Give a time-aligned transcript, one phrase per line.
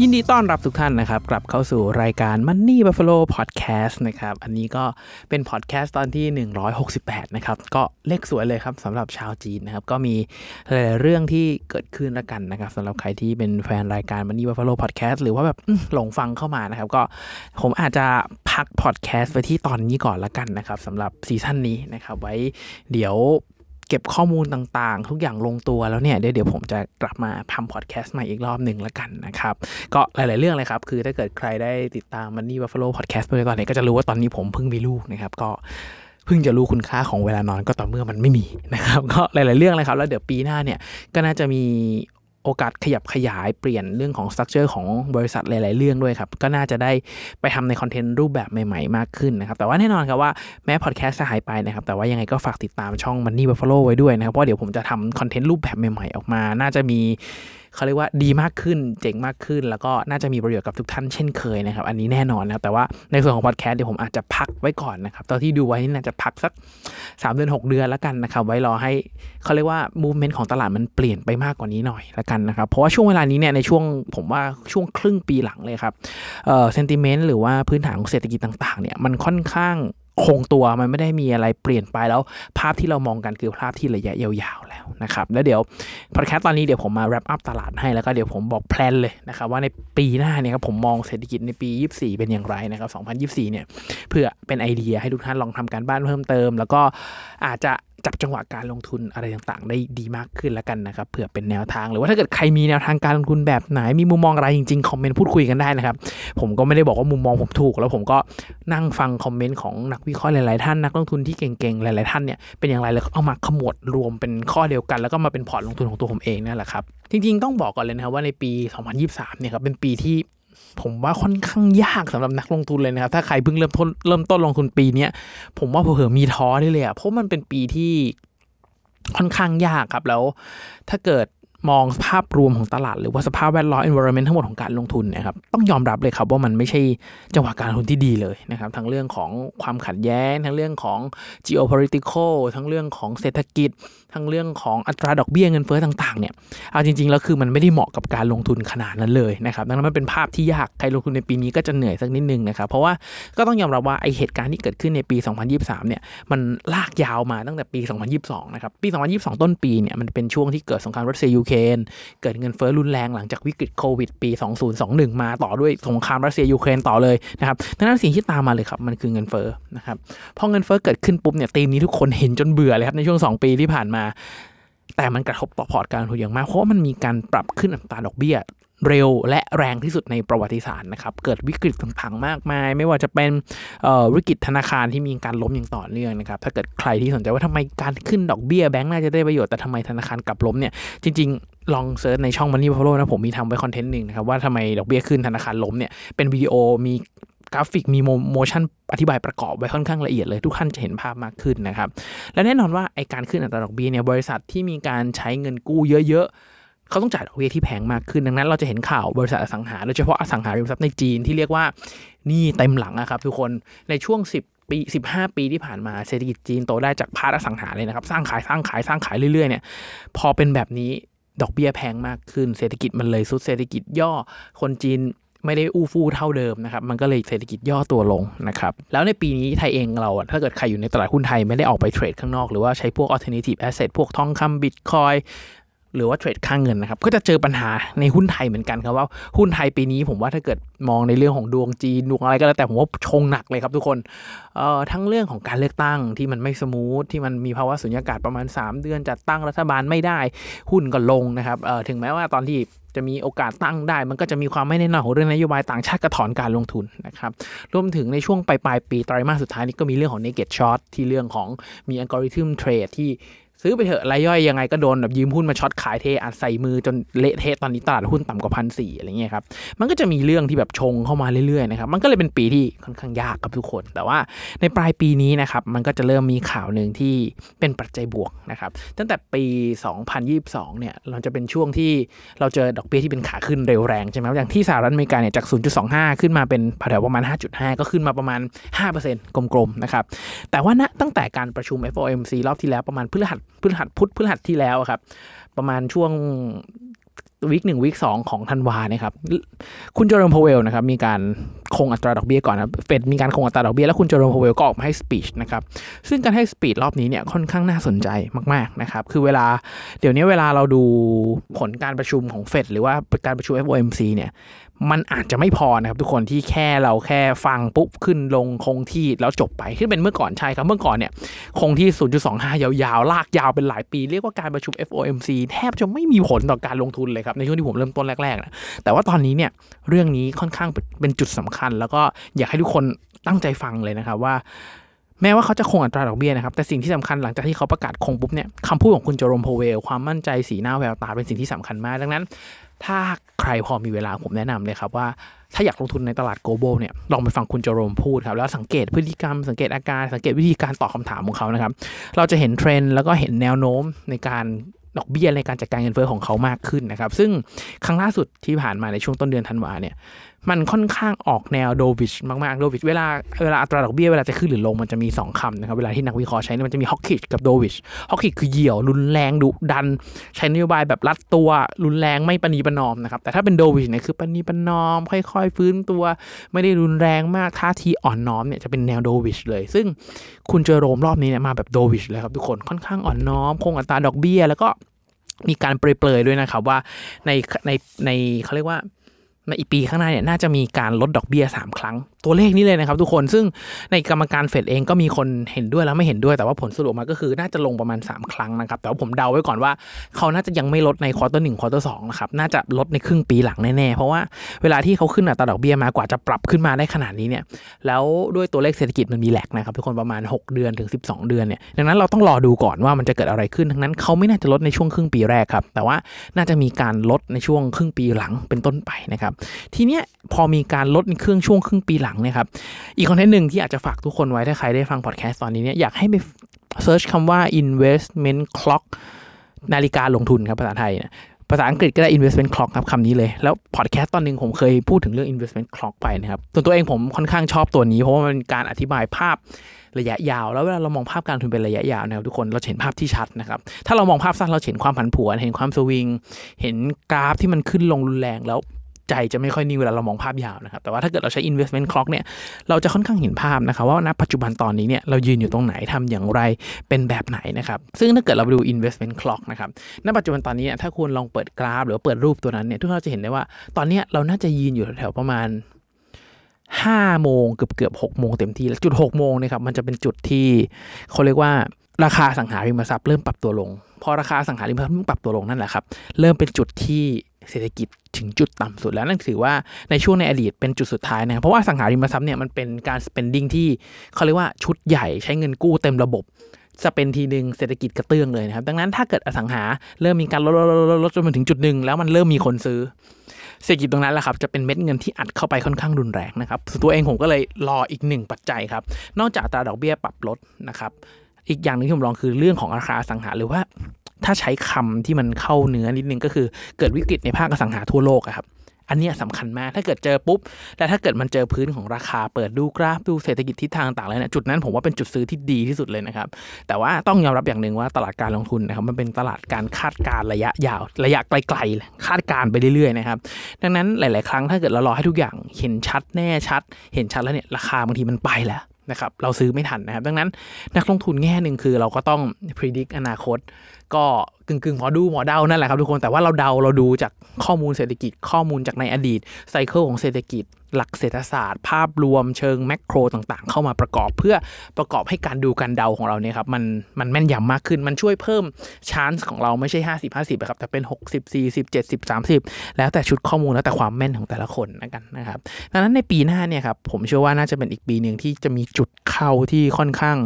[0.00, 4.84] ยินดีต้อนรับทุกท่านนะครับ กลับเข้าสู่รายการ Money Buffalo Podcast นะครับ อันนี้ก็
[5.28, 6.48] เป็นพอดแคสต์ตอนที่
[6.86, 10.14] 168 นะครับ ก็เลขสวยเลยครับสำหรับชาวจีนนะครับ ก็มี
[10.68, 15.58] หลายๆเรื่องที่เกิดขึ้นล้วกันนะครับสำหรับใครที่เป็นแฟนรายการ Money Buffalo Podcast หรือว่าแบบ
[15.92, 17.02] หลงฟังเข้ามานะครับ ก็
[17.62, 18.06] ผมอาจจะ
[18.50, 22.34] พักพอดแคสต์ไว้ที่ตอนนี้ก่อนละกันนะครับสำหรับซีซั่นนี้นะครับ ไว้
[22.92, 23.14] เดี๋ยว
[23.92, 29.54] เก็บข้อมูลต่างๆ ทุกอย่างลงตัวแล้วเนี่ยเดี๋ยวเดี๋ยวผมจะกลับมาทำพอดแคสต์ใหม่อีกรอบหนึ่งแล้วกันนะครับ
[29.94, 35.50] ก็หลายๆเรื่องเลยครับ คือถ้าเกิดใครได้ติดตาม Money Buffalo Podcast ไปตอนนี้ก็จะรู้ว่าตอนนี้ผมเพิ่งมีลูกนะครับก็
[36.26, 40.78] เพิ่งจะรู้คุณค่าของเวลานอนก็ต่อเมื่อมันไม่มีนะครับ ก็หลาย ๆ เรื่องเลยครับ แล้วเดี๋ยวปีหน้าเนี่ย
[41.14, 41.62] ก็น่าจะมี
[42.44, 46.90] โอกาสขยับขยายเปลี่ยนเรื่องของ structure ของบริษัทหลาย ๆ เรื่องด้วยครับ ก็น่าจะได้
[47.40, 50.30] ไปทำในคอนเทนต์รูปแบบใหม่ ๆ มากขึ้นนะครับ แต่ว่าแน่นอนครับว่า
[50.64, 57.00] แม้พอดแคสต์จะหายไปนะครับ แต่ว่ายังไงก็ฝากติดตามช่อง Money Buffalo ไว้ด้วยนะครับ เพราะเดี๋ยวผมจะทำคอนเทนต์รูปแบบใหม่ ๆ ออกมา น่าจะมี
[57.74, 66.52] เขาเรียกว่าดีมากขึ้น เจ๋งมากขึ้น แล้วก็น่าจะมีประโยชน์กับทุกท่านเช่นเคยนะครับ อันนี้แน่นอนนะครับแต่ว่าในส่วนของพอดแคสต์เดี๋ยวผมอาจจะพักไว้ก่อนนะครับตอนที่ดูไว้นี่น่าจะพักสัก
[66.92, 68.92] 3 เดือน 6 เดือนแล้วกันนะครับไว้รอให้
[69.44, 74.42] เขาเรียกว่า movement ของตลาดมันเปลี่ยนไปมากกว่านี้หน่อยและกันนะครับเพราะว่าช่วงเวลานี้เนี่ยในช่วงผมว่า
[74.72, 75.92] ช่วงครึ่งปีหลังเลยครับ
[76.46, 79.76] เอ่อ sentiment หรือว่าพื้นฐานของเศรษฐกิจต่างๆเนี่ยมันค่อนข้าง
[80.24, 82.20] คงตัวมันไม่ได้มีอะไรเปลี่ยนไปแล้ว
[82.58, 85.60] ภาพที่เรามองกันคือภาพที่ระยะยาวๆแล้วนะครับ แล้วเดี๋ยว
[86.14, 89.66] พอดแคสต์ตอนนี้เดี๋ยวผมมา wrap up ตลาดให้แล้วก็เดี๋ยวผมบอกแพลนเลยนะครับว่าใน
[89.98, 92.90] ปีหน้าเนี่ยครับผมมองเศรษฐกิจในปี 24 เป็นอย่างไรนะครับ
[93.44, 93.64] 2024 เนี่ย
[94.10, 96.80] เพื่อเป็นไอเดียให้ทุกท่านลองทำการบ้านเพิ่มเติม แล้วก็
[97.46, 97.74] อาจจะ
[98.06, 105.96] จับจังหวะการลงทุนอะไรต่างๆ ได้ดีมากขึ้นแล้วกันนะครับเผื่อเป็นแนวทาง หรือว่าถ้าเกิดใครมีแนวทางการลงทุนแบบไหนมีมุมมองอะไรจริงๆ คอมเมนต์พูดคุยกันได้นะครับ
[106.40, 108.18] ผมก็ไม่ได้บอกว่ามุมมองผมถูก แล้วผมก็
[108.72, 118.50] นั่งฟังคอมเมนต์ของนักวิเคราะห์หลายๆท่านนักลงทุนที่เก่งๆหลายๆท่านเนี่ยเป็นอย่างไรแล้วเอามาขมวดรวมเป็นข้อเดียวกัน แล้วก็มาเป็นพอร์ตลงทุนของตัวผมเองนั่นแหละครับจริงๆต้องบอกก่อนเลยนะครับว่าในปี
[118.96, 120.16] 2023เนี่ยครับเป็นปีที่
[120.80, 125.06] ผมว่าค่อนข้างยากสำหรับนักลงทุนเลยนะครับ ถ้าใครเพิ่งเริ่มต้นเริ่มต้นลงทุนปีเนี้
[125.58, 127.92] ผมว่าเผื่อมีท้อได้เลยอะเพราะมันเป็นปีที่
[129.16, 130.22] ค่อนข้างยากครับแล้ว
[130.88, 131.26] ถ้าเกิด
[131.70, 136.80] มองภาพรวมของตลาด หรือว่าสภาพแวดล้อม environment ทั้งหมดของการลงทุนนะครับต้องยอมรับเลยครับว่ามันไม่ใช่
[137.34, 139.30] จังหวะการลงทุนที่ดีเลยนะครับทั้งเรื่องของ
[139.62, 140.98] ความขัดแย้ง ทั้งเรื่องของ
[141.46, 143.70] geopolitical ทั้งเรื่องของเศรษฐกิจ
[144.14, 146.32] ทั้งเรื่องของอัตราดอกเบี้ยเงินเฟ้อต่างๆเนี่ย
[146.72, 152.92] เอาจริงๆแล้วคือมันไม่ได้เหมาะกับการลงทุนขนาดนั้นเลยนะครับดังนั้นมันเป็นภาพที่ยากใครลงทุนในปีนี้ก็จะเหนื่อยสักนิดนึงนะครับเพราะว่า
[153.38, 155.16] ก็ต้องยอมรับว่าไอเหตุการณ์ที่เกิดขึ้นในปี
[155.52, 156.40] 2023 เนี่ยมัน
[156.74, 157.80] ลากยาวมาตั้งแต่ปี
[158.18, 161.78] 2022 นะครับปี 2022 ต้นปีเนี่ยมันเป็นช่วงที่เกิดสงครามรัสเซียยูเครน
[162.22, 164.30] เกิดเงินเฟ้อรุนแรงหลังจากวิกฤตโควิดปี
[164.70, 169.46] 2021 มาต่อด้วยสงครามรัสเซียยูเครนต่อเลยนะครับดังนั้นสิ่งที่ตามมาเลยครับมันคือเงินเฟ้อ
[169.76, 169.96] นะครับ
[170.38, 174.01] พอเงินเฟ้อเกิดขึ้นปุ๊บเนี่ยธีมนี้ทุกคนเห็นจนเบื่อเลยครับในช่วง 2 ปีที่ผ่านมา
[174.96, 178.36] แต่มันกระทบต่อพอร์ตการลงทุนอย่างมาก เพราะมันมีการปรับขึ้นอัตราดอกเบี้ย
[178.88, 183.30] เร็วและแรงที่สุดในประวัติศาสตร์นะครับ เกิดวิกฤตต่างๆมากมาย ไม่ว่าจะเป็น
[184.14, 190.72] วิกฤตธนาคารที่มีการล้มอย่างต่อเนื่องนะครับ ถ้าเกิดใครที่สนใจว่าทำไมการขึ้นดอกเบี้ยแบงก์น่าจะได้ประโยชน์แต่ทำไมธนาคารกลับล้มเนี่ย
[191.04, 196.54] จริงๆ ลอง search ในช่อง Money Buffalo นะผมมีทำไว้คอนเทนต์หนึ่งนะครับว่าทำไมดอกเบี้ยขึ้นธนาคารล้มเนี่ยเป็นวิดีโอ
[196.86, 196.94] มี
[197.54, 198.00] กราฟิกมี
[198.32, 201.88] motion อธิบายประกอบไว้ค่อนข้างละเอียดเลย ทุกท่านจะเห็นภาพมากขึ้นนะครับ
[202.34, 211.64] และแน่นอนว่าไอการขึ้นอัตราดอกเบี้ยเนี่ยบริษัทที่มีการใช้เงินกู้เยอะๆเขาต้องจ่ายดอกเบี้ยที่แพงมากขึ้นดังนั้น เราจะเห็นข่าวบริษัทอสังหาโดยเฉพาะอสังหาริมทรัพย์ในจีนที่เรียกว่า
[212.30, 213.50] นี่เต็มหลังอะครับทุกคน
[213.88, 219.62] ในช่วง 10ปี 15 ปีที่ผ่านมาเศรษฐกิจจีนโตได้จาก part อสังหาเลยนะครับ สร้างขายสร้างขายสร้างขายเรื่อยๆเนี่ย
[220.16, 220.90] พอเป็นแบบนี้
[221.42, 224.12] ดอกเบี้ยแพงมากขึ้น เศรษฐกิจมันเลยสุดเศรษฐกิจย่อ
[224.60, 225.00] คนจีน
[225.44, 235.16] ไม่ได้อู้ฟู่เท่าเดิมนะครับมันก็เลยเศรษฐกิจย่อตัวลงนะครับแล้วในปีนี้ไทยเองเราอะถ้าเกิดใครอยู่ในตลาดหุ้นไทยไม่ได้ออกไปเทรดข้างนอกหรือว่าใช้พวก alternative asset พวกทองคำบิตคอย
[235.96, 237.70] หรือว่าเทรดค่างเงินนะครับ ก็จะเจอปัญหา
[238.00, 239.06] ในหุ้นไทยเหมือนกันครับว่า
[239.38, 240.58] หุ้นไทยปีนี้ผมว่าถ้าเกิด
[240.88, 243.98] มองในเรื่องของดวงจีนดวงอะไรก็แล้วแต่ผมว่าชงหนักเลยครับทุกคน
[244.56, 250.18] เอ่อทั้งเรื่องของการเลือกตั้งที่มันไม่สมูทที่มันมีภาวะสุญญากาศประมาณ 3 เดือนจัดตั้งรัฐบาลไม่ได้
[250.70, 252.58] หุ้นก็ลงนะครับเอ่อถึงแม้ว่าตอนที่
[252.96, 257.30] จะมีโอกาสตั้งได้ มันก็จะมีความไม่แน่นอนของเรื่องนโยบายต่างชาติกระถอนการลงทุนนะครับ
[257.74, 261.48] รวมถึงในช่วงปลายปลายปีไตรมาสสุดท้ายนี้ก็มีเรื่องของ naked short ที่เรื่องของ
[261.88, 263.10] มีอัลกอริทึมเทรดที่
[263.62, 269.44] ซื้อไปเถอะรายย่อยยังไงก็โดนแบบยืมหุ้นมาช็อตขายเทอัดใส่มือจนเละเทะตอนนี้ตลาดหุ้นต่ำกว่าพันสี่อะไรเงี้ยครับ
[269.80, 274.18] มันก็จะมีเรื่องที่แบบชงเข้ามาเรื่อยๆนะครับมันก็เลยเป็นปีที่ค่อนข้างยากกับทุกคน แต่ว่า
[274.60, 277.14] ในปลายปีนี้นะครับมันก็จะเริ่มมีข่าวหนึ่งที่
[277.60, 279.44] เป็นปัจจัยบวกนะครับตั้งแต่ปี
[280.12, 281.90] 2022 เนี่ยเราจะเป็นช่วงที่
[282.40, 285.46] เราเจอดอกเบี้ยที่เป็นขาขึ้นเร็วแรงใช่ไหมอย่างที่สหรัฐอเมริกาเนี่ยจาก
[285.82, 287.22] 0.25 ขึ้นมาเป็นแถวประมาณ
[287.52, 288.40] 5.5 ก็ขึ้นมาประมาณ
[288.88, 290.04] 5%กลมๆนะครับ
[290.50, 295.00] แต่ว่าณตั้งแต่การประชุม FOMC รอบที่แล้วประมาณพฤหัสพฤหัสพุธพฤหัสที่แล้วครับ
[295.56, 296.12] ประมาณช่วง
[297.50, 299.14] week หนึ่ง week สองของธันวาเนี่ยครับ
[299.96, 301.20] คุณ Jerome Powell นะครับมีการ
[301.76, 305.62] คงอัตราดอกเบี้ยก่อนนะเฟดมีการคงอัตราดอกเบี้ยแล้วคุณ Jerome Powell ก็ออกมาให้ speech นะครับ
[306.08, 308.08] ซึ่งการให้สปีชรอบนี้เนี่ยค่อนข้างน่าสนใจ
[308.52, 309.46] มาก ๆ นะครับ คือเวลา
[310.00, 310.82] เดี๋ยวนี้เวลาเราดู
[311.58, 312.94] ผลการประชุมของเฟดหรือว่า
[313.26, 314.32] การประชุม FOMC เนี่ย
[314.90, 321.12] มันอาจจะไม่พอนะครับทุกคนที่แค่เราแค่ฟังปุ๊บขึ้นลงคงที่แล้วจบไปที่เป็นเมื่อก่อนใช่ครับเมื่อก่อนเนี่ย
[321.60, 321.88] คงที่
[322.26, 328.52] 0.25 ยาวๆ ลากยาวเป็นหลายปี เรียกว่าการประชุม FOMC แทบจะไม่มีผลต่อการลงทุนเลยครับในช่วงที่ผมเริ่มต้นแรกๆนะ
[328.84, 329.50] แต่ว่าตอนนี้เนี่ย
[329.88, 330.68] เรื่องนี้ค่อนข้าง
[331.00, 332.02] เป็นจุดสำคัญ แล้วก็
[332.36, 332.84] อยากให้ทุกคน
[333.26, 334.34] ตั้งใจฟังเลยนะครับว่า
[335.22, 342.24] แม้ว่าเขาจะคงอัตราดอกเบี้ยนะครับ แต่สิ่งที่สำคัญหลังจากที่เขาประกาศคงปุ๊บเนี่ยคำพูดของคุณโจโรมโพเวล ความมั่นใจสีหน้าแววตาเป็นสิ่งที่สำคัญมาก ดังนั้น
[342.84, 342.98] ถ้า
[343.40, 345.06] ใครพอมีเวลาผมแนะนำเลยครับว่า
[345.54, 351.72] ถ้าอยากลงทุนในตลาดโกลบอลเนี่ยลองไปฟังคุณโจโรมพูดครับ แล้วสังเกตพฤติกรรม สังเกตอาการสังเกตวิธีการตอบคาถามของเขานะครับ
[352.16, 354.44] เราจะเห็นเทรนด์แล้วก็เห็นแนวโน้มในการ
[354.98, 357.30] ดอกเบี้ยในการจัดการเงินเฟ้อของเขามากขึ้นนะครับ ซึ่ง
[357.84, 359.94] ครั้งล่าสุดที่ผ่านมาในช่วงต้นเดือนธันวาเนี่ย
[360.50, 363.06] มันค่อนข้างออกแนวโดวิชมากๆโดวิชเวลา
[363.44, 367.74] เวลาอัตราดอกเบี้ยเวลาจะขึ้นหรือลงมันจะมี 2คำนะครับ เวลาที่นักวิเคราะห์ใช้มันจะมีฮอกกิชกับโดวิช
[368.10, 369.86] ฮอกกิชคือเหี่ยวรุนแรงดุดัน
[370.36, 371.48] ใช้นโยบายแบบรัดตัว
[371.84, 376.02] รุนแรงไม่ปณีประนอมนะครับ แต่ถ้าเป็นโดวิชเนี่ยคือปณีประนอม ค่อย ๆ ฟื้นตัว
[376.52, 379.86] ไม่ได้รุนแรงมากท่าทีอ่อนน้อมเนี่ยจะเป็นแนวโดวิชเลย ซึ่ง
[380.50, 384.68] คุณเจอโรมรอบนี้เนี่ยมาแบบโดวิชเลยครับทุกคนค่อนข้างอ่อนน้อมคงอัตราดอกเบี้ย แล้วก็
[385.48, 386.78] มีการเปรยๆด้วยนะครับว่า
[387.26, 387.30] ใน
[387.66, 387.70] ใน
[388.06, 388.10] ใน
[388.44, 388.80] เขาเรียกว่า
[389.48, 393.44] ในอีปีข้างหน้าเนี่ยน่าจะมีการลดดอกเบี้ย 3 ครั้ง ตัวเลขนี้เลยนะครับทุกคนซึ่ง
[393.92, 399.72] ในกรรมการเฟดเองก็มีคนเห็นด้วยแล้วไม่เห็นด้วยแต่ว่าผลสรุปมาก็คือน่าจะลงประมาณ 3 ครั้งนะครับ แต่ว่าผมเดาไว้ก่อนว่า
[400.16, 404.20] เขาน่าจะยังไม่ลดใน quarter หนึ่ง quarter สองนะครับน่าจะลดในครึ่งปีหลังแน่ๆ เพราะว่า
[404.62, 407.42] เวลาที่เขาขึ้นอัตราดอกเบี้ยมากว่าจะปรับขึ้นมาได้ขนาดนี้เนี่ย
[407.86, 408.02] แล้ว
[408.36, 415.96] ด้วยตัวเลขเศรษฐกิจมันมี lag นะครับทุกคนประมาณ 6 เดือนถึง 12 เดือนเนี่ยดังนั้นเราต้องรอดูก่อนว่ามันจะเกิดอะไรขึ้นทั้งนั้นเขาไม่น่าจะลดในช่วงครึ่งปีแรกครับแต่ว่า
[416.36, 419.31] น่าจะมีการลดในช่วงครึ่งปีหลังเป็นต้นไปนะครับ
[419.74, 420.02] ทีเนี้ย
[420.32, 422.46] พอมีการลดในเครื่องช่วงครึ่งปีหลังเนี่ยครับ
[422.96, 426.14] อีกคอนเทนต์หนึ่งที่อากจะฝากทุกคนไว้ถ้าใครได้ฟังพอดแคสต์ตอนนี้เนี่ยอยากให้ไป
[426.82, 428.84] เซิร์ชคำว่า investment clock
[429.72, 431.12] นาฬิกาลงทุนครับภาษาไทยนะ
[431.50, 439.36] ภาษาอังกฤษก็ได้ investment clock ครับคำนี้เลย แล้วพอดแคสต์ตอนหนึ่งผมเคยพูดถึงเรื่อง investment clock ไปนะครับส่วนตัวเองผมค่อนข้างชอบตัวนี้ เพราะว่ามันการอธิบายภาพ
[439.98, 446.06] ระยะยาว แล้วเวลาเรามองภาพการทุนเป็นระยะยาวนะครับทุกคนเราเห็นภาพที่ชัดนะครับ ถ้าเรามองภาพสั้นเราเห็นความผันผวน เห็นความสวิง
[446.62, 446.76] เห็น
[447.12, 448.58] กราฟที่มันขึ้นลงรุนแรงแล้ว
[449.12, 452.24] ใจจะไม่ค่อยนิ่งเวลาเรามองภาพยาวนะครับ แต่ว่าถ้าเกิดเราใช้ investment clock เนี่ย
[452.68, 456.40] เราจะค่อนข้างเห็นภาพนะครับว่าณปัจจุบันตอนนี้เนี่ยเรายืนอยู่ตรงไหนทำอย่างไร
[456.88, 459.68] เป็นแบบไหนนะครับ ซึ่งถ้าเกิดเราไปดู investment clock นะครับ
[460.06, 463.42] ณ ปัจจุบันตอนนี้ถ้าคุณลองเปิดกราฟ หรือเปิดรูปตัวนั้นเนี่ยทุกท่านจะเห็นได้ว่า
[463.76, 465.48] ตอนนี้เราน่าจะยืนอยู่แถวประมาณ
[466.40, 470.46] 5โมงเกือบเกือบ6โมงเต็มที่แล้วจุด6โมงนะครับมันจะเป็นจุดที่
[471.12, 471.52] เขาเรียกว่า
[472.04, 473.70] ราคาสังหาริมทรัพย์เริ่มปรับตัวลง
[474.02, 475.84] พอราคาสังหาริมทรัพย์ปรับตัวลงนั่นแหละครับ
[476.20, 477.04] เริ่มเป็นจุดที่
[477.50, 479.52] เศรษฐกิจถึงจุดต่ำสุดแล้วนั่นถือว่า
[479.90, 483.68] ในช่วงในอดีตเป็นจุดสุดท้ายนะเพราะว่าสังหาริมทรัพย์เนี่ยมันเป็นการ spending ที่
[484.14, 486.24] เขาเรียกว่าชุดใหญ่ใช้เงินกู้เต็มระบบ
[486.84, 489.62] จะเป็นทีหนึ่งเศรษฐกิจกระเตื้องเลยนะครับ ดังนั้นถ้าเกิดอสังหา
[490.02, 492.80] เริ่มมีการลดลดลดลดจนมาถึงจุดหนึ่งแล้วมันเริ่มมีคนซื้อ
[493.64, 498.82] เศรษฐกิจตรงนั้นแหละครับจะเป็นเม็ดเงินที่อัดเข้าไปค่อนข้างรุนแรงนะครับส่วนตัวเองผมก็เลยรออีกหนึ่งปัจจัยครับ
[499.18, 500.92] นอกจากตราดอกเบี้ยปรับลดนะครับ
[501.48, 503.60] อีกอย่างหนึ่งที่ผมลองคือเรื่องของราคาสังหาหรือว่า
[504.26, 506.46] ถ้าใช้คำที่มันเข้าเนื้อนิดนึงก็คือ
[506.78, 508.46] เกิดวิกฤตในภาคอสังหาทั่วโลกครับ
[508.88, 510.38] อันนี้สำคัญมาก ถ้าเกิดเจอปุ๊บ
[510.78, 516.28] และถ้าเกิดมันเจอพื้นของราคา เปิดดูกราฟดูเศรษฐกิจทิศทางต่างเลยนะจุดนั้นผมว่าเป็นจุดซื้อที่ดีที่สุดเลยนะครับ
[516.68, 523.18] แต่ว่าต้องยอมรับอย่างหนึ่งว่าตลาดการลงทุนนะครับ มันเป็นตลาดการคาดการระยะยาว ระยะไกลๆ คาดการไปเรื่อยๆนะครับ
[523.62, 526.62] ดังนั้นหลาย ๆ ครั้งถ้าเกิดเรารอให้ทุกอย่างเห็นชัดแน่ชัด
[526.94, 530.28] เห็นชัดแล้วเนี่ยราคาบางทีมันไปแล้ว นะครับเราซื้อไม่ทันนะครับ ดังนั้น
[530.76, 532.20] นักลงทุนแง่หนึ่งคือเราก็ต้อง
[532.58, 533.38] พิจิตรอนาคต
[533.94, 534.04] ก็
[534.54, 537.12] งกึ่งหมอดูหมอเดานั่นแหละครับทุกคนแต่ว่าเราเดาเราดูจาก
[537.44, 540.44] ข้อมูลเศรษฐกิจข้อมูลจากในอดีตไซเคิลของเศรษฐกิจ
[540.76, 544.36] หลักเศรษฐศาสตร์ ภาพรวมเชิงแมกโรต่างๆ เข้ามาประกอบเพื่อ
[544.78, 546.62] ประกอบให้การดูการเดาของเราเนี่ยครับมัน
[546.98, 548.44] มันแม่นยำมากขึ้นมันช่วยเพิ่ม
[548.90, 555.38] ชานส์ของเราไม่ใช่ 50 50ครับแต่เป็น 60 40 70 30 แล้วแต่ชุดข้อมูลแล้วแต่ความแม่นของแต่ละคนนะกันนะครับ
[555.72, 560.18] ดังนั้นในปีหน้าเนี่ยครับผมเชื่อว่าน่าจะเป็นอีกปีหนึ่งที่จะมีจุดเข้าที่ค่อนข้าง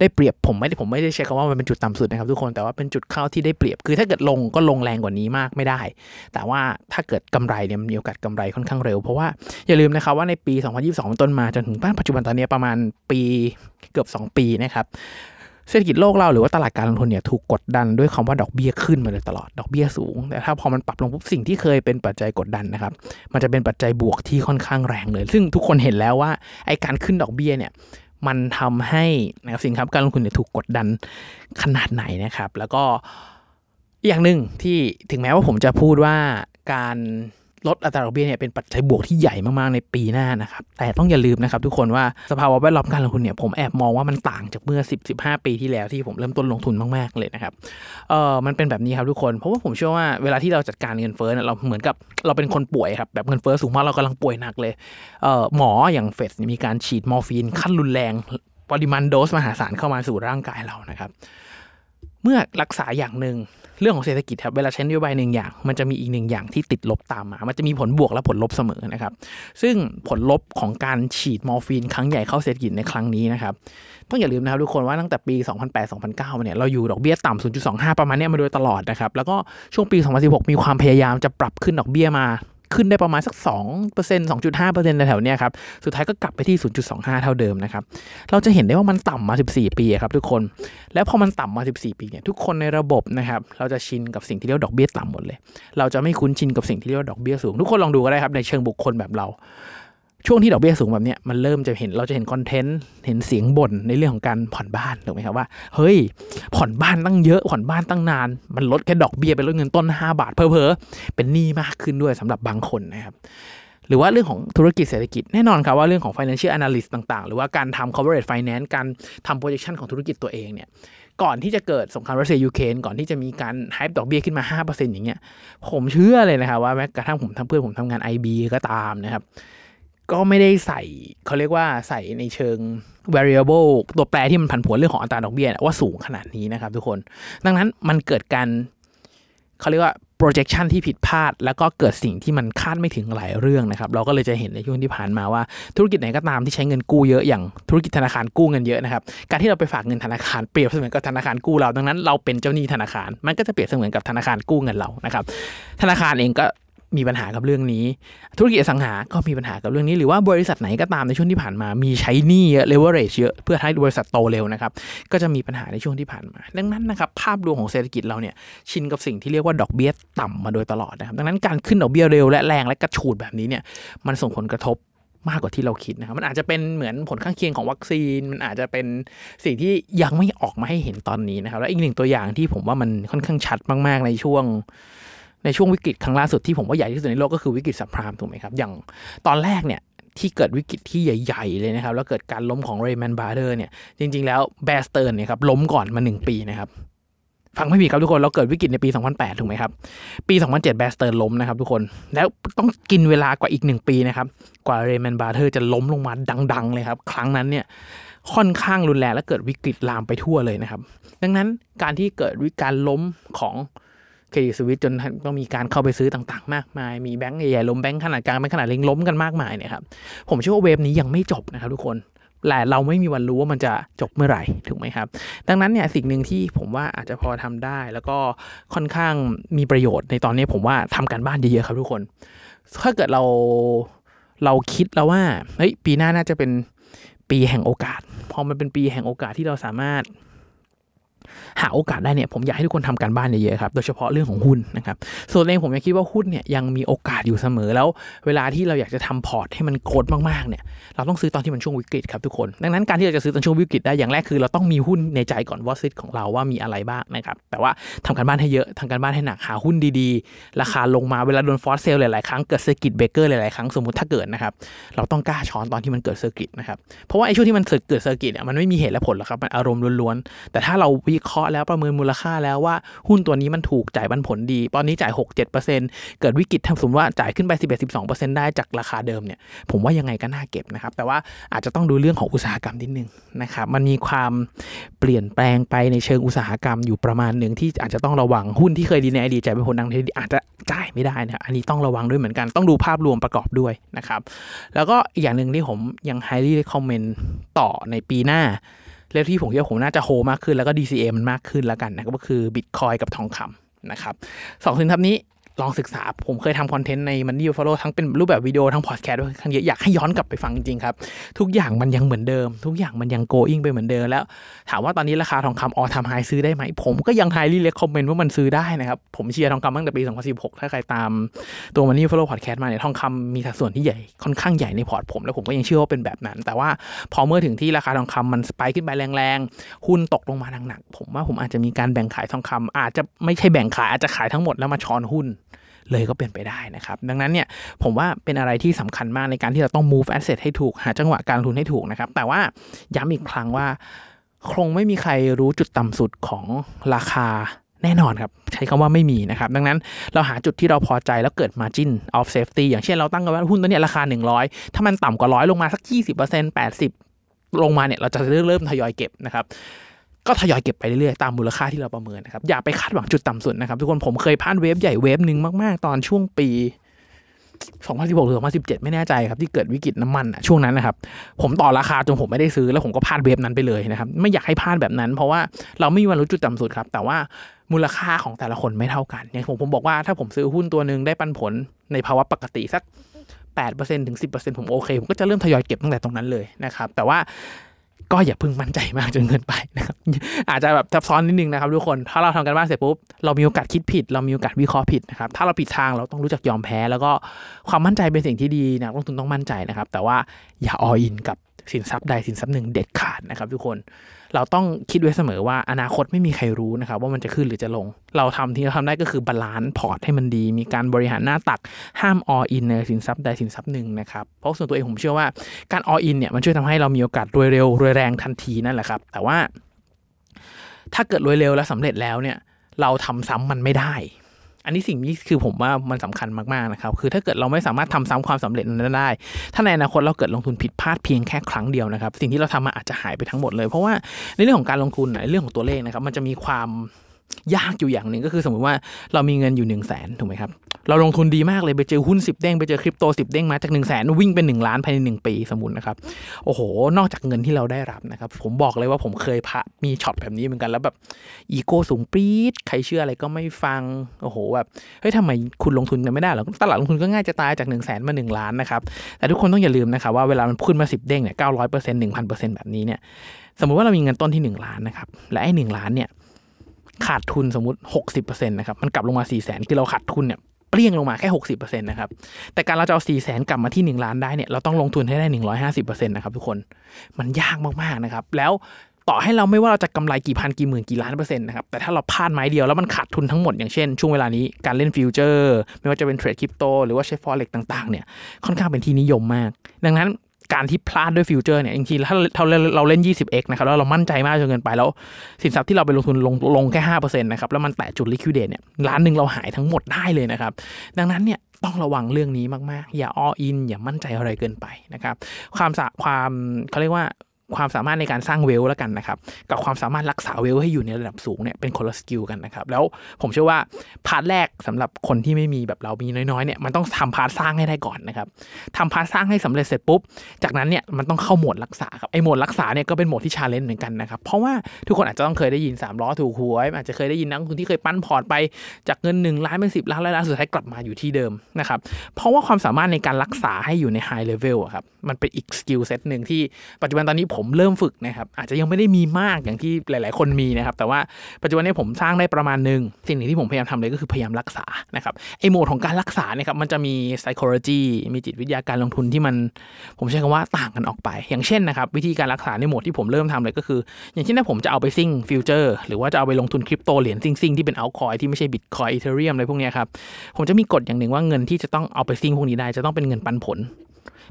[0.00, 5.80] ได้เปรียบผมไม่ได้ผมไม่ได้ใช้คำว่ามันเป็นจุดต่ำสุดนะครับทุกคนแต่ว่าเป็นจุดเข้าที่ได้เปรียบคือถ้าเกิดลงก็ลงแรงกว่านี้มากไม่ได้
[6.32, 6.60] แต่ว่า
[6.92, 9.26] ถ้าเกิดกำไรเนี่ยมีโอกาสกำไรค่อนข้างเร็ว เพราะว่า
[9.68, 10.54] อย่าลืมนะครับว่าในปี
[10.86, 12.76] 2022 ต้นมาจนถึงปัจจุบันตอนนี้ประมาณ
[13.10, 13.20] ปี
[13.92, 14.86] เกือบ 2 ปีนะครับ
[15.68, 22.92] เศรษฐกิจโลกเราหรือว่าตลาดการลงทุนเนี่ยถูกกดดันด้วยคำว่าดอกเบี้ยขึ้นมาเลยตลอดดอกเบี้ยสูง แต่ถ้าพอมันปรับลงปุ๊บสิ่งที่เคยเป็นปัจจัยกดดันนะครับ
[23.32, 26.30] มันจะเป็นปัจจัยบวกที่ค่อนข้างแรงเลย ซึ่งทุกคนเห็นแล้วว่า
[26.66, 27.70] ไอการขึ้นดอกเบี้ยเนี่ย
[28.26, 29.06] มันทำให้
[29.44, 30.86] นะครับสินทรัพย์การลงทุนเนี่ยถูกกดดัน
[31.62, 32.82] ขนาดไหนนะครับ แล้วก็
[34.00, 34.76] อีกอย่างหนึ่งที่
[35.10, 36.16] ถึงแม้ว่าผมจะพูดว่า
[36.72, 36.96] การ
[37.68, 44.80] ลดอัตราดอกเบี้ยเนี่ยเป็นปัจจัยบวกที่ใหญ่มากๆในปีหน้านะครับ แต่ต้องอย่าลืมนะครับทุกคนว่าสภาวะแวดล้อมการลงทุนเนี่ยผมแอบมองว่ามันต่างจากเมื่อ
[45.12, 47.52] 10-15 ปีที่แล้วที่ผมเริ่มต้นลงทุนมากๆเลยนะครับ
[48.10, 51.94] เออมันเป็นแบบนี้ครับทุกคน เพราะว่าผมเชื่อว่าเวลาที่เราจัดการเงินเฟ้อเนี่ยเราเหมือนกับ
[52.26, 54.72] เราเป็นคนป่วยครับแบบเงินเฟ้อสูงมากเรากำลังป่วยหนักเลย
[55.22, 58.12] เออหมออย่างเฟดมีการฉีดมอร์ฟีนขั้นรุนแรง
[58.72, 61.10] ปริมาณโดสมหาศาลเข้ามาสู่ร่างกายเรานะครับ
[62.22, 63.36] เมื่อรักษาอย่างหนึ่ง
[63.80, 69.12] เรื่องของเศรษฐกิจครับเวลาใช้นโยบายหนึ่งอย่าง มันจะมีอีกหนึ่งอย่างที่ติดลบตามมา มันจะมีผลบวกและผลลบเสมอนะครับ
[69.62, 69.74] ซึ่ง
[70.08, 73.54] ผลลบของการฉีดมอร์ฟีนครั้งใหญ่เข้าเศรษฐกิจในครั้งนี้นะครับ
[74.08, 75.36] ต้องอย่าลืมนะครับทุกคนว่าตั้งแต่ปี
[75.88, 79.36] 2008-2009เนี่ยเราอยู่ดอกเบี้ยต่ำ0.25 ประมาณนี้มาโดยตลอดนะครับ แล้วก็
[79.74, 82.26] ช่วงปี 2016 มีความพยายามจะปรับขึ้นดอกเบี้ยมา
[82.74, 85.52] ขึ้นได้ประมาณสัก 2% 2.5%ในแถวเนี้ยครับ
[85.84, 86.56] สุดท้ายก็กลับไปที่
[86.90, 87.82] 0.25 เท่าเดิมนะครับ
[88.30, 90.42] เราจะเห็นได้ว่ามันต่ำมา 14 ปีครับทุกคน
[90.94, 95.38] แล้วพอมันต่ำมา 14 ปีเนี่ยทุกคนในระบบนะครับ เราจะชินกับสิ่งที่เรียกว่าดอกเบี้ยต่ำหมดเลย
[95.78, 99.26] เราจะไม่คุ้นชินกับสิ่งที่เรียกว่าดอกเบี้ยสูง ทุกคนลองดูก็ได้ครับในเชิงบุคคลแบบเรา
[100.26, 102.76] ช่วงที่ดอกเบี้ยสูงแบบเนี้ยมันเริ่มจะเห็นเราจะเห็นคอนเทนต์
[103.06, 105.96] เห็นเสียงบ่นในเรื่องของการผ่อนบ้านถูกไหมครับว่าเฮ้ย
[106.56, 110.70] ผ่อนบ้านตั้งเยอะผ่อนบ้านตั้งนาน มันลดแค่ดอกเบี้ยไปลดเงินต้น 5 บาทเพอเพอ
[111.14, 113.14] เป็นหนี้มากขึ้นด้วยสำหรับบางคนนะครับ
[113.88, 118.86] หรือว่าเรื่องของธุรกิจเศรษฐกิจแน่นอนครับว่าเรื่องของ financial analyst ต่างๆ หรือว่าการทำ corporate finance การ
[119.26, 120.68] ทำ projection ของธุรกิจตัวเองเนี่ย
[121.22, 125.18] ก่อนที่จะเกิดสงครามรัสเซียยูเครนก่อนที่จะมีการไฮป์ดอกเบี้ยขึ้นมา 5%อย่างเงี้ย
[125.70, 129.22] ผมเชื่อเลยนะครับว่าแม้กระทั่งผมทำเพื่อนผมทำงาน IB ก็ตามนะครับ
[130.12, 130.80] ก็ไม่ได้ใส่
[131.26, 132.58] เขาเรียกว่าใส่ในเชิง
[133.16, 136.98] variable ตัวแปรที่มันผันผวนเรื่องของอัตราดอกเบี้ยว่าสูงขนาดนี้นะครับทุกคน
[137.46, 138.48] ดังนั้นมันเกิดการ
[139.60, 145.42] เขาเรียกว่า projection ที่ผิดพลาด แล้วก็เกิดสิ่งที่มันคาดไม่ถึงหลายเรื่องนะครับ เราก็เลยจะเห็นในช่วงที่ผ่านมาว่า
[145.76, 155.24] ธุรกิจไหนก็ตามที่ใช้เงินกู้เยอะอย่างธุรกิจธนาคารกู้เงินเยอะนะครับ การที่เราไปฝากเงินธนาคารเปรียบเสมือนกับธนาคารกู้เรา ดังนั้นเราเป็นเจ้าหนี้ธนาคาร มันก็จะเปรียบเสมือนกับธนาคารกู้เงินเรานะครับ
[155.82, 156.46] ธนาคารเองก็
[156.98, 157.84] มีปัญหากับเรื่องนี้
[158.38, 164.70] ธุรกิจสังหาก็มีปัญหากับเรื่องนี้ หรือว่าบริษัทไหนก็ตามในช่วงที่ผ่านมา มีใช้หนี้เยอะ leverage เยอะเพื่อให้บริษัทโตเร็วนะครับ
[165.12, 168.34] ก็จะมีปัญหาในช่วงที่ผ่านมา ดังนั้นนะครับภาพรวมของเศรษฐกิจเราเนี่ย
[168.70, 173.62] ชินกับสิ่งที่เรียกว่าดอกเบี้ยต่ำมาโดยตลอดนะครับดังนั้นการขึ้นดอกเบี้ยเร็วและแรงและกระฉูดแบบนี้เนี่ย
[174.06, 174.78] มันส่งผลกระทบ
[175.30, 178.86] มากกว่าที่เราคิดนะครับมันอาจจะเป็นเหมือนผลข้างเคียงของวัคซีน มันอาจจะเป็น
[179.44, 179.72] สิ่งที่
[180.02, 184.44] ยังไม่ออกมาให้เห็นตอนนี้นะครับ แล้วอีกหนึ่งตัวอย่างที่ผมว่ามันค่อนข้างชัดมาก ๆ ในช่วง
[185.44, 188.72] ในช่วงวิกฤตครั้งล่าสุดที่ผมว่าใหญ่ที่สุดในโลกก็คือวิกฤต subprime ถูกไหมครับ อย่าง
[189.26, 189.80] ตอนแรกเนี่ย
[190.18, 196.68] ที่เกิดวิกฤตที่ใหญ่ ๆ เลยนะครับ แล้วเกิดการล้มของ Lehman Brothers เนี่ยจริง ๆ แล้ว Bear Stearns เนี่ยครับล้มก่อนมา 1 ปีนะครับ
[197.58, 199.70] ฟังไม่ผิดครับทุกคนเราเกิดวิกฤตในปี 2008 ถูกไหมครับ
[200.28, 201.82] ปี 2007 Bear Stearns ล้มนะครับทุกคน
[202.14, 202.26] แล้ว
[202.58, 204.26] ต้องกินเวลากว่าอีก 1 ปีนะครับ
[204.66, 206.12] กว่า Lehman Brothers จะล้มลงมา
[206.52, 207.64] ดัง ๆ เลยครับ ครั้งนั้นเนี่ย
[208.34, 210.80] ค่อนข้างรุนแรงและเกิดวิกฤตลามไปทั่วเลยนะครับ
[211.22, 211.48] ดังนั้น
[211.82, 213.02] การที่เกิดวิการล้ม
[213.38, 213.54] ของ
[214.34, 214.92] Credit Suisse จน
[215.24, 219.82] ต้องมีการเข้าไปซื้อต่างๆ มากมาย มีแบงก์ใหญ่ๆล้มแบงก์ขนาดกลางแบงก์ขนาดเล็กล้มกันมากมายเนี่ยครับ
[220.28, 221.96] ผมเชื่อว่า wave นี้ยังไม่จบนะครับทุกคน
[222.48, 225.06] แต่เราไม่มีวันรู้ว่ามันจะจบเมื่อไหร่ถูกไหมครับ
[225.48, 228.18] ดังนั้นเนี่ยสิ่งหนึ่งที่ผมว่าอาจจะพอทำได้ แล้วก็
[228.74, 229.14] ค่อนข้าง
[229.58, 232.00] มีประโยชน์ในตอนนี้ผมว่าทำการบ้านเยอะๆครับทุกคน
[232.82, 233.22] ถ้าเกิดเรา
[234.44, 235.22] เราคิดแล้วว่า
[235.56, 236.50] เฮ้ยปีหน้าน่าจะเป็น
[237.30, 238.00] ปีแห่งโอกาส
[238.32, 240.02] พอมันเป็นปีแห่งโอกาสที่เราสามารถ
[241.60, 244.96] หาโอกาสได้เนี่ยผมอยากให้ทุกคนทำการบ้านเยอะๆครับโดยเฉพาะเรื่องของหุ้นนะครับ
[245.32, 247.88] ส่วนเองผมยังคิดว่าหุ้นเนี่ยยังมีโอกาสอยู่เสมอแล้ว
[248.26, 250.62] เวลาที่เราอยากจะทำพอร์ตให้มันโกรดมากๆเนี่ย
[250.96, 257.70] เราต้องซื้อตอนที่มันช่วงวิกฤตครับทุกคนดังนั้นการที่เราจะซื้อตอนช่วงวิกฤตได้อย่างแรกคือเราต้องมีหุ้นในใจก่อนว่า list ของเราว่ามีอะไรบ้างนะครับแต่ว่า
[258.06, 264.52] ทำการบ้านให้เยอะทำการบ้านให้หนักหาหุ้นดีๆ ราคาลงมาเวลาโดน force sell หลายๆครั้งเกิด circuit breaker หลายๆครั้งสมมติถ้าเกิดนะครับ
[264.96, 272.74] เราต้องกล้าช้อนตอนที่มันเกิด circuit นะครับเพราะว่าไอ้ช่วงที่มันเกิด circuit เนี่ยมันไม่มีเหตุและผลหรอกครับมันอารมณ์ล้วนๆแต่ถ้าเราวิเคราะห์แล้วประเมินมูลค่าแล้วว่า
[273.08, 275.36] หุ้นตัวนี้มันถูกจ่ายปันผลดี ตอนนี้จ่าย 6 7
[276.20, 279.38] เกิดวิกฤตทำสมมติว่าจ่ายขึ้นไป 11 12 ได้จากราคาเดิมเนี่ย
[279.70, 281.18] ผมว่ายังไงก็น่าเก็บนะครับ แต่ว่า
[281.52, 283.08] อาจจะต้องดูเรื่องของอุตสาหกรรมนิดนึง
[283.42, 284.32] นะครับมันมีความ
[285.00, 290.38] เปลี่ยนแปลงไปในเชิงอุตสาหกรรมอยู่ประมาณหนึ่งที่อาจจะต้องระวังหุ้นที่เคยดีในอดีตจ่ายเป็นผลดังที่อาจจะ
[290.72, 294.20] จ่ายไม่ได้นะอันนี้ต้องระวังด้วยเหมือนกันต้องดูภาพรวมประกอบด้วยนะครับ
[294.74, 297.06] แล้วก็อีกอย่างหนึ่งที่ผมยัง highly recommend
[297.58, 298.42] ต่อในปีหน้า
[299.14, 304.14] แล้วที่ผมคิดว่าผมน่าจะโฮมากขึ้นแล้วก็ DCA มันมากขึ้นแล้วกันนะก็คือบิตคอยกับทองคำนะครับ
[304.64, 305.16] สองสินทรัพย์นี้
[305.60, 310.94] ลองศึกษาผมเคยทำคอนเทนต์ใน Money Buffalo ทั้งเป็นรูปแบบวิดีโอทั้งพอดแคสต์ด้วยทั้งเยอะอยากให้ย้อนกลับไปฟังจริงครับ
[311.38, 314.24] ทุกอย่างมันยังเหมือนเดิม ทุกอย่างมันยัง going ไปเหมือนเดิมแล้ว
[314.70, 321.10] ถามว่าตอนนี้ราคาทองคำ all time high ซื้อได้ไหม ผมก็ยัง highly recommend ว่ามันซื้อได้นะครับ ผมเชียร์ทองคำตั้งแต่ปี 2016 ถ้าใครตาม
[321.74, 326.68] ตัว Money Buffalo Podcast มาเนี่ยทองคำมีสัดส่วนที่ใหญ่ค่อนข้างใหญ่ในพอร์ตผม แล้วผมก็ยังเชื่อว่าเป็นแบบนั้น แต่ว่า
[327.12, 335.26] พอเมื่อถึงที่ราคาทองคำมัน spike ขึ้นไปแรงๆหุ้นตกลงมาหนักๆผมว่าผมอาจจะมีการแบ่งขายทองคำอาจจะไม่ใช่แบ่งขายอาจจะขายทั้งหมดแล้วมาช้อนหุ้น
[335.90, 337.46] เลยก็เป็นไปได้นะครับ ดังนั้นเนี่ย
[337.82, 342.40] ผมว่าเป็นอะไรที่สำคัญมากในการที่เราต้อง move asset ให้ถูกหาจังหวะการลงทุนให้ถูกนะครับ แต่ว่า
[342.96, 343.66] ย้ำอีกครั้งว่า
[344.52, 346.44] คงไม่มีใครรู้จุดต่ำสุดของ
[346.94, 347.28] ราคา
[347.82, 349.78] แน่นอนครับ ใช้คำว่าไม่มีนะครับ ดังนั้น
[350.14, 354.02] เราหาจุดที่เราพอใจแล้วเกิด margin of safety อย่างเช่นเราตั้งกันว่าหุ้นตัวนี้ราคา
[354.38, 355.82] 100 ถ้ามันต่ำกว่าร้อยลงมาสัก
[356.28, 356.58] 20%
[356.92, 359.44] 80 ลงมาเนี่ยเราจะเริ่มทยอยเก็บนะครับ
[360.26, 366.48] ก็ทยอยเก็บไปเรื่อยๆ ตามมูลค่าที่เราประเมินนะครับ อย่าไปคาดหวังจุดต่ำสุดนะครับ ทุกคนผมเคยพลาดเวฟใหญ่เวฟหนึ่งมากๆ ตอนช่วงปี
[367.54, 370.96] 2016หรือ2017 ไม่แน่ใจครับ ที่เกิดวิกฤตน้ำมันอะช่วงนั้นนะครับ
[371.42, 375.40] ผมต่อราคาจนผมไม่ได้ซื้อแล้วผมก็พลาดเวฟนั้นไปเลยนะครับ ไม่อยากให้พลาดแบบนั้น เพราะว่า
[375.80, 377.16] เราไม่มีวันรู้จุดต่ำสุดครับ แต่ว่า
[377.72, 381.52] มูลค่าของแต่ละคนไม่เท่ากันอย่างผมผมบอกว่าถ้าผมซื้อหุ้นตัวหนึ่งได้ปันผล
[381.92, 382.82] ในภาวะปกติสัก
[383.44, 387.18] 8%ถึง 10%ผมโอเค ผมก็จะเริ่มทยอยเก็บตั้งแต่ตรงนั้นเลยนะครับ แต่ว่า
[388.12, 389.96] ก็อย่าพึ่งมั่นใจมากจนเกินไปนะครับ
[390.50, 397.10] อาจจะแบบซับซ้อนนิดนึงนะครับทุกคนถ้าเราทำกันบ้านเสร็จปุ๊บเรามีโอกาสคิดผิด เรามีโอกาสวิเคราะห์ผิดนะครับถ้าเราผิดทางเราต้องรู้จักยอมแพ้ แล้วก็
[397.68, 400.16] ความมั่นใจเป็นสิ่งที่ดีนะลงทุนต้องมั่นใจนะครับ แต่ว่า
[400.62, 401.36] อย่าออินกับ
[401.72, 403.76] สินทรัพย์ใดสินทรัพย์หนึ่งเด็ดขาดนะครับทุกคน
[404.34, 407.86] เราต้องคิดไว้เสมอว่าอนาคตไม่มีใครรู้นะครับว่ามันจะขึ้นหรือจะลง
[408.16, 411.60] เราทำที่เราทำได้ก็คือ balance พอร์ตให้มันดี มีการบริหารหน้าตัก
[412.00, 415.26] ห้ามออินในสินทรัพย์ใดสินทรัพย์หนึ่งนะครับเพราะส่วนตัวเองผมเชื่อว่า
[415.72, 419.36] การออินเนี่ยมันช่วยทำให้เรามีโอกาสรวยเร็วรวยแรงทันทีนั่นแหละครับ แต่ว่า
[420.94, 422.36] ถ้าเกิดรวยเร็วแล้วสำเร็จแล้วเนี่ย
[422.80, 423.94] เราทำซ้ำมันไม่ได้
[424.64, 429.08] อันนี้สิ่งนี้คือผมว่ามันสำคัญมากๆนะครับ คือถ้าเกิดเราไม่สามารถทำซ้ำความสำเร็จนั้นได้
[429.54, 433.92] ถ้าในอนาคตเราเกิดลงทุนผิดพลาดเพียงแค่ครั้งเดียวนะครับ สิ่งที่เราทำมาอาจจะหายไปทั้งหมดเลย เพราะว่า
[434.36, 436.68] ในเรื่องของการลงทุนในเรื่องของตัวเลขนะครับ มันจะมีความ
[437.54, 438.74] ยากอยู่อย่างหนึ่งก็คือสมมติว่า
[439.12, 440.50] เรามีเงินอยู่1นึ่งแสนถูกไหมครับ
[440.88, 445.96] เราลงทุนดีมากเลยไปเจอหุ้น 10 เด้งไปเจอคริปโต 10 เด้งมาจาก1นึ่งแสนวิ่งเป็น 1 ล้านภายใน 1 ปีสมมตินะครับ
[446.44, 446.60] โอ้โห
[446.98, 450.94] นอกจากเงินที่เราได้รับนะครับ ผมบอกเลยว่าผมเคยพะมีช็อตแบบนี้เหมือนกันแล้วแบบ
[451.52, 453.82] อีโก้สูงปรี๊ดใครเชื่ออะไรก็ไม่ฟัง
[454.22, 454.66] โอ้โหแบบ
[455.00, 455.30] เฮ้ยทำไม
[455.62, 458.80] คุณลงทุนกันไม่ได้หรอตลาดลงทุนก็ง่ายจะตายจาก1นึ่งแสนมา 1 ล้านนะครับ
[459.18, 463.00] แต่ทุกคนต้องอย่าลืมนะครับว่าเวลามันขึ้นมา 10 เด้งเนี่ยเก้าร้อยเปอร์เซ็นต์หนึ่งพันเปอร์เซ็นต์แบบนี้เนี่ย
[463.60, 466.08] สมมติว่าเรามีเงินต้นที่ 1 ล้านนะครับและไอ้หนึ่งล้านเนี่ย
[467.06, 467.78] ขาดทุนสมมติ
[468.14, 470.38] 60%นะครับ มันกลับลงมา4 0 0แสนคือเราขาดทุนเนี่ย
[470.70, 471.28] เปรี้ยงลงมาแค่
[471.58, 472.08] 60%นะครับ
[472.54, 475.26] แต่การเราจะเอา 4 0 0แสนกลับมาที่ 1 ล้านได้เนี่ย เราต้องลงทุนให้ได้
[475.72, 476.56] 150%นะครับทุกคน
[477.18, 478.52] มันยากมากๆนะครับ แล้ว
[479.08, 488.04] ต่อให้เราไม่ว่าเราจะกำไรกี่พันกี่หมื่นกี่ล้านเปอร์เซ็นต์นะครับ แต่ถ้าเราพลาดไม้เดียวแล้วมันขาดทุนทั้งหมดอย่างเช่น ช่วงเวลานี้การเล่น future ไม่ว่าจะเป็นเทรดคริปโตหรือว่าใช้ forex ต่างๆเนี่ย
[488.44, 489.50] ค่อนข้างเป็นที่นิยมมาก
[489.84, 490.08] ดังนั้น
[490.54, 494.88] การที่พลาดด้วย future เนี่ยจริงๆถ้าเราเราเล่น 20x นะครับแล้วเรามั่นใจมากจนเกินไปแล้ว
[495.42, 500.52] สินทรัพย์ที่เราไปลงทุนลงลงแค่ห้าเปอร์เซ็นต์นะครับแล้วมันแตะจุด liquidate เนี่ยล้านหนึ่งเราหายทั้งหมดได้เลยนะครับ
[500.98, 505.14] ดังนั้นเนี่ยต้องระวังเรื่องนี้มากๆ อย่า all in อย่ามั่นใจอะไรเกินไปนะครับ
[505.56, 506.30] ความสะความ
[506.70, 507.04] เขาเรียกว่า
[507.56, 509.18] ความสามารถในการสร้าง wealth แล้วกันนะครับ
[509.50, 512.82] กับความสามารถรักษา wealth ให้อยู่ในระดับสูงเนี่ยเป็นคนละ skill กันนะครับ แล้ว
[513.22, 513.58] ผมเชื่อว่า
[514.06, 518.26] part แรกสำหรับคนที่ไม่มีแบบเรามีน้อยๆเนี่ยมันต้องทำ part สร้างให้ได้ก่อนนะครับ
[518.76, 520.00] ทำ part สร้างให้สำเร็จเสร็จปุ๊บ
[520.42, 524.52] จากนั้นเนี่ยมันต้องเข้าโหมดรักษาครับไอโหมดรักษาเนี่ยก็เป็นโหมดที่ challenge เหมือนกันนะครับ เพราะว่า
[524.86, 528.34] ทุกคนอาจจะต้องเคยได้ยิน3ล้อถูกหวยอาจจะเคยได้ยินนักลงทุนที่เคยปั้นพอร์ตไป
[528.88, 531.78] จากเงิน1ล้านเป็น10ล้านล้านสุดท้ายกลับมาอยู่ที่เดิมนะครับ
[532.14, 536.40] เพราะว่าความสามารถในการรักษาให้อยู่ในไฮเลเวลครับมันเป็นอีก skill set หนึ่งที่
[536.82, 540.98] ปัจจุบันตอนนี้ผมเริ่มฝึกนะครับ อาจจะยังไม่ได้มีมากอย่างที่หลาย ๆ คนมีนะครับ แต่ว่า
[541.42, 544.64] ปัจจุบันนี้ผมสร้างได้ประมาณหนึ่งสิ่งหนึ่งที่ผมพยายามทำเลยก็คือพยายามรักษา
[544.96, 547.80] นะครับไอโหมดของการรักษาเนี่ยครับมันจะมี psychology
[548.14, 549.34] มีจิตวิทยาการลงทุนที่มัน
[549.98, 553.80] ผมใช้คำว่าต่างกันออกไป อย่างเช่นนะครับ วิธีการรักษาในโหมดที่ผมเริ่มทำเลยก็คือ
[554.14, 559.86] อย่างเช่นถ้าผมจะเอาไปซิ่ง future หรือว่าจะเอาไปลงทุนคริปโตเหรียญซิ่งซิ่งที่เป็นเอาคอยที่ไม่ใช่ Bitcoin Ethereum อะไรพวกนี้ครับ
[560.36, 563.58] ผมจะมีกฎอย่างหนึ่งว่าเงินที่จะต้องเอาไปซิ่งพวกนี้ได้จะต้องเป็นเงินปันผล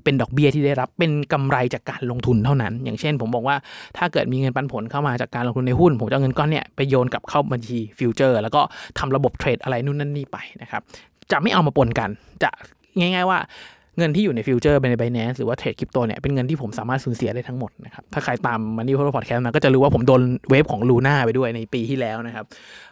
[0.04, 3.56] เป็นดอกเบี้ยที่ได้รับเป็นกำไรจากการลงทุนเท่านั้น อย่างเช่น ผมบอกว่า
[3.98, 8.62] ถ้าเกิดมีเงินปันผลเข้ามาจากการลงทุนในหุ้น ผมจะเอาเงินก้อนเนี้ยไปโยนกลับเข้าบัญชี future แล้วก็
[9.00, 10.82] ทำระบบเทรดอะไรนู่นนั่นนี่ไปนะครับ
[11.32, 12.10] จะไม่เอามาปนกัน
[12.44, 12.50] จะ
[13.00, 13.40] ง่าย ๆว่า
[13.98, 22.46] เงินที่อยู่ใน future ใน Binance หรือว่าเทรดคริปโตเนี่ยเป็นเงินที่ผมสามารถสูญเสียได้ทั้งหมดนะครับถ้าใครตาม Money Buffalo Podcast มาก็จะรู้ว่าผมโดน wave ของ Luna ไปด้วยในปีที่แล้วนะครับ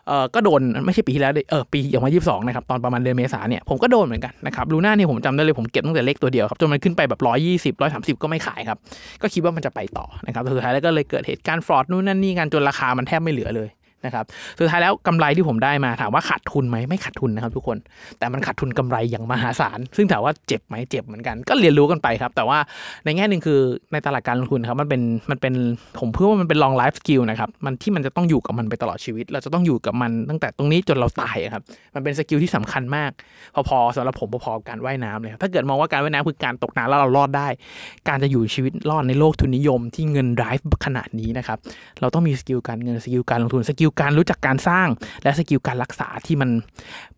[0.07, 8.77] เออก็โดนไม่ใช่ปีที่แล้วดิเออปีอย่างว่ายี่สิบสองนะครับตอนประมาณเดือนเมษาเนี่ยผมก็โดนเหมือนกันนะครับ Luna เนี่ยผมจำได้เลยผมเก็บตั้งแต่เลขตัวเดียวครับจนมันขึ้นไปแบบร้อยยี่สิบร้อยสามสิบก็ไม่ขายครับ
[9.21, 13.69] ก็คิดว่ามันจะไปต่อนะครับสุดท้ายแล้วก็เลยเกิดเหตุการณ์ fraud นู่นนั่นนี่กันจนราคามันแทบไม่เหลือเลย
[14.05, 14.25] นะครับ
[14.59, 17.77] สุดท้ายแล้วกำไรที่ผมได้มาถามว่าขาดทุนไหมไม่ขาดทุนนะครับทุกคน
[18.19, 22.57] แต่มันขาดทุนกำไรอย่างมหาศาล ซึ่งถามว่าเจ็บไหมเจ็บเหมือนกัน ก็เรียนรู้กันไปครับ แต่ว่า
[23.05, 23.59] ในแง่หนึ่งคือ
[23.93, 25.53] ในตลาดการลงทุนครับมันเป็นมันเป็น
[25.99, 31.63] ผมเพื่อว่ามันเป็น long life skill นะครับมันที่มันจะต้องอยู่กับมันไปตลอดชีวิต เราจะต้องอยู่กับมันตั้งแต่ตรงนี้จนเราตายครับ
[31.95, 33.11] มันเป็นสกิลที่สำคัญมาก
[33.67, 37.47] พอๆสำหรับผมพอๆกับการว่ายน้ำเลยถ้าเกิดมองว่าการว่ายน้ำคือการตกน้ำแล้วเรารอดได้
[38.07, 41.57] การจะอยู่ชีวิตรอดในโลกทุนนิยมที่เงิน drive ขนาดนี้นะครับ
[42.01, 44.87] เราต้องมี skill การเงิน skill การลงทุน skill การรู้จักการสร้าง
[45.23, 46.49] และ skill การรักษาที่มัน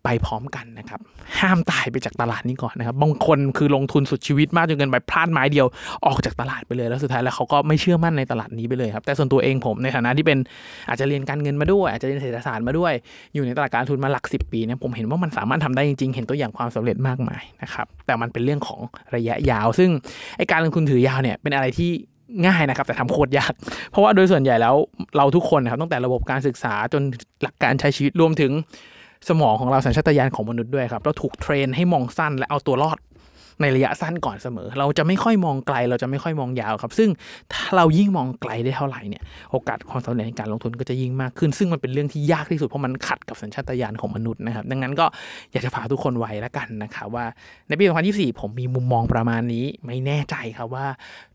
[0.04, 1.00] ไปพร้อมกันนะครับ
[1.40, 5.66] ห้ามตายไปจากตลาดนี้ก่อนนะครับบางคนคือลงทุนสุดชีวิตมากจนเกินไปพลาดไม้เดียว
[6.06, 10.38] ออกจากตลาดไปเลย แล้วสุดท้ายแล้วเขาก็ไม่เชื่อมั่นในตลาดนี้ไปเลยครับแต่ส่วนตัวเองผมในฐานะที่เป็น
[10.88, 12.92] อาจจะเรียนการเงินมาด้วย อาจจะเรียนเศรษฐศาสตร์มาด้วย
[13.34, 18.80] อยู่ในตลาดการลงทุนมาหลักสิปีเนี่ยผมเห็นว่ามันสามารถทำได้จริงๆ เห็นตัวอย่างความสำเร็จมากมายนะครับแต่มันเป็นเรื่องของ
[19.16, 19.90] ระยะยาว ซึ่ง
[20.36, 21.90] ไอการลงทุนถือยาวเนี่ยเป็นอะไรที่
[22.46, 23.52] ง่ายนะครับ แต่ทำโคตรยาก
[23.90, 24.74] เพราะว่าโดยส่วนใหญ่แล้ว
[25.16, 27.02] เราทุกคนนะครับตั้งแต่ระบบการศึกษาจน
[27.42, 28.52] หลักการใช้ชีวิตรวมถึง
[29.28, 32.98] สมองของเราสัญชาตญาณของมนุษย์ด้วยครับ เราถูกเทรนให้มองสั้นและเอาตัวรอด
[33.60, 37.10] ในระยะสั้นก่อนเสมอ เราจะไม่ค่อยมองไกล เราจะไม่ค่อยมองยาวครับ ซึ่ง
[37.52, 45.06] ถ้าเรายิ่งมองไกลได้เท่าไหร่เนี่ยโอกาสความสำเร็จในการลงทุนก็จะยิ่งมากขึ้น ซึ่งมันเป็นเรื่องที่ยากที่สุดเพราะมันขัดกับสัญชาตญาณของมนุษย์นะครับดังนั้นก็
[45.52, 47.24] อยากจะฝากทุกคนไว้แล้วกันนะครับว่า
[47.68, 50.86] ในปี 2024 ผมมีมุมมองประมาณนี้ไม่แน่ใจครับว่า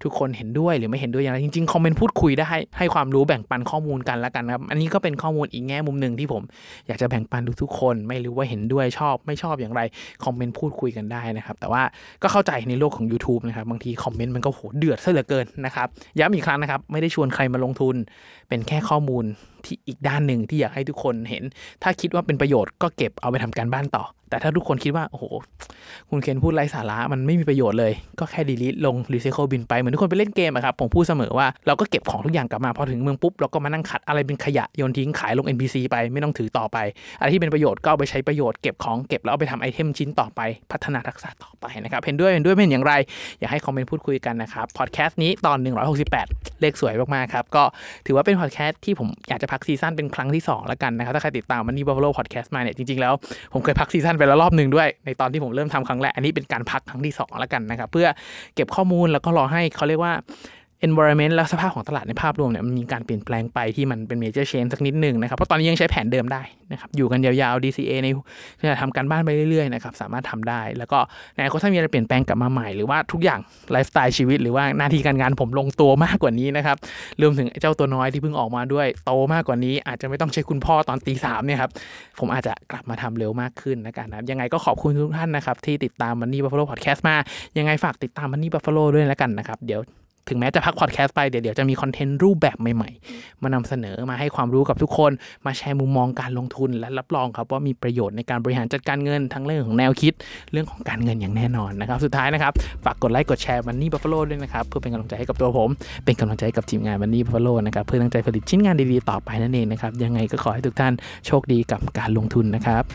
[0.03, 2.45] ทุกคนเห็นด้วยหรือไม่เห็นด้วยอย่างไรจริงๆคอมเมนต์พูดคุยได้
[2.77, 6.43] ให้ความรู้แบ่งปันข้อมูลกันแล้วกันครับอันนี้ก็เป็นข้อมูลอีกแง่มุมหนึ่งที่ผม
[6.87, 9.81] อยากจะแบ่งปันทุกๆคน ไม่รู้ว่าเห็นด้วยชอบ ไม่ชอบอย่างไร
[10.23, 11.81] คอมเมนต์พูดคุยกันได้นะครับแต่ว่า
[12.23, 15.87] ก็เข้าใจในโลกของ YouTube นะครับ บางทีคอมเมนต์มันก็โหเดือดซะเหลือเกินนะครับ
[16.19, 17.95] ย้ำอีกครั้งนะครับ ไม่ได้ชวนใครมาลงทุน
[18.49, 19.25] เป็นแค่ข้อมูล
[19.65, 21.43] ที่อีกด้านหนึ่งที่อยากให้ทุกคนเห็น
[21.83, 25.25] ถ้าคิดว่าเป็นประโยชน์ก็เก็บเอาไปทำการบ้านต่อ แต่ถ้าทุกคนคิดว่า โอ้โห
[26.09, 36.77] คุณเคนพูดไร้สาระมันไม่มีประโยชน์เลย ก็แค่ delete ลง recycle bin ไป เหมือนทุกคนไปเล่นเกมอะครับ ผมพูดเสมอว่าเราก็เก็บของทุกอย่างกลับมา พอถึงเมืองปุ๊บ เราก็มานั่งขัดอะไรเป็นขยะโยนทิ้งขายลง NPC ไปไม่ต้องถือต่อไป
[37.19, 40.41] อะไรที่เป็นประโยชน์ก็เอาไปใช้ประโยชน์เก็บของเก็บแล้วเอาไปทำ item ชิ้นต่อไป
[40.71, 42.93] พัฒนาทักษะต่อไปนะครับเห็นด้วยเห็นด้วยไม่เห็นอย่างไร
[43.39, 45.57] อยากให้คอมเมนต์พูดคุยกันนะครับพอดแคสต์นี้ตอน
[46.09, 47.63] 168 เลขสวยมากๆครับก็
[48.05, 53.13] ถือว่าเป็นพอดแคสต์ที่ผมอยากจะพัก season เป็นครั้งที่สองแล้วกันนะครับถ้าใครติดตาม Money Buffalo Podcast มาเนี่ยจริงๆแล้ว
[53.53, 58.07] ผมเคยพัก season ไปแล้วรอบหนึ่งด้วย ในตอนที่ผมเริ่มทำครั้งแรกอันนี้เป็นการพักครั้งที่2แล้วกันนะครับเพื่อ
[58.55, 60.13] เก็บข้อมูลแล้วก็รอให้เขาเรียกว่า
[60.87, 68.07] environment และสภาพของตลาดในภาพรวมเนี่ยมันมีการเปลี่ยนแปลงไปที่มันเป็น major change สักนิดหนึ่งนะครับ เพราะตอนนี้ยังใช้แผนเดิมได้นะครับอยู่กันยาวๆ DCA ใน
[68.81, 70.99] ทำการบ้านไปเรื่อยๆนะครับสามารถทำได้ แล้วก็
[71.33, 73.39] ในอนาคตถ้ามีอะไรเปลี่ยนแปลงกลับมาใหม่หรือว่าทุกอย่าง
[73.71, 76.77] ไลฟ์สไตล์ชีวิต หรือว่าหน้าที่การงานผมลงตัวมากกว่านี้นะครับ
[77.21, 81.71] รวมถึงเจ้าตัวน้อยที่เพิ่งออกมาด้วยโตมากกว่านี้ อาจจะไม่ต้องใช้คุณพ่อตอนตีสามเนี่ยครับ
[82.19, 87.15] ผมอาจจะกลับมาทำเร็วมากขึ้นนะกันนะครับยังไงก็ขอบคุณทุกท่านนะครับที่ติดตาม Money Buffalo Podcast มา
[87.57, 89.81] ยังไงฝากติดตาม Money Buffalo ด้วยแล้วกันนะครับเดี๋ยว
[90.29, 95.11] ถึงแม้จะพักพอดแคสต์ไปเดี๋ยวเดี๋ยวจะมีคอนเทนต์รูปแบบใหม่ๆ มานำเสนอมาให้ความรู้กับทุกคน
[95.45, 100.13] มาแชร์มุมมองการลงทุนและรับรองครับว่ามีประโยชน์ในการบริหารจัดการเงินทั้งเรื่องของแนวคิด
[100.51, 102.53] เรื่องของการเงินอย่างแน่นอนนะครับสุดท้ายนะครับ
[102.85, 105.69] ฝากกดไลค์กดแชร์มันนี่บัฟฟาโลด้วยนะครับเพื่อเป็นกำลังใจให้กับตัวผม
[106.05, 110.93] เป็นกำลังใจให้กับทีมงานมันนี่บัฟฟาโลนะครับเพื่อตั้งใจผลิตชิ้นงานดีๆต่อไปนั่นเองนะครับยังไงก็ขอให้ทุกท่าน
[111.27, 112.85] โชคดีกับการลงทุนนะครับ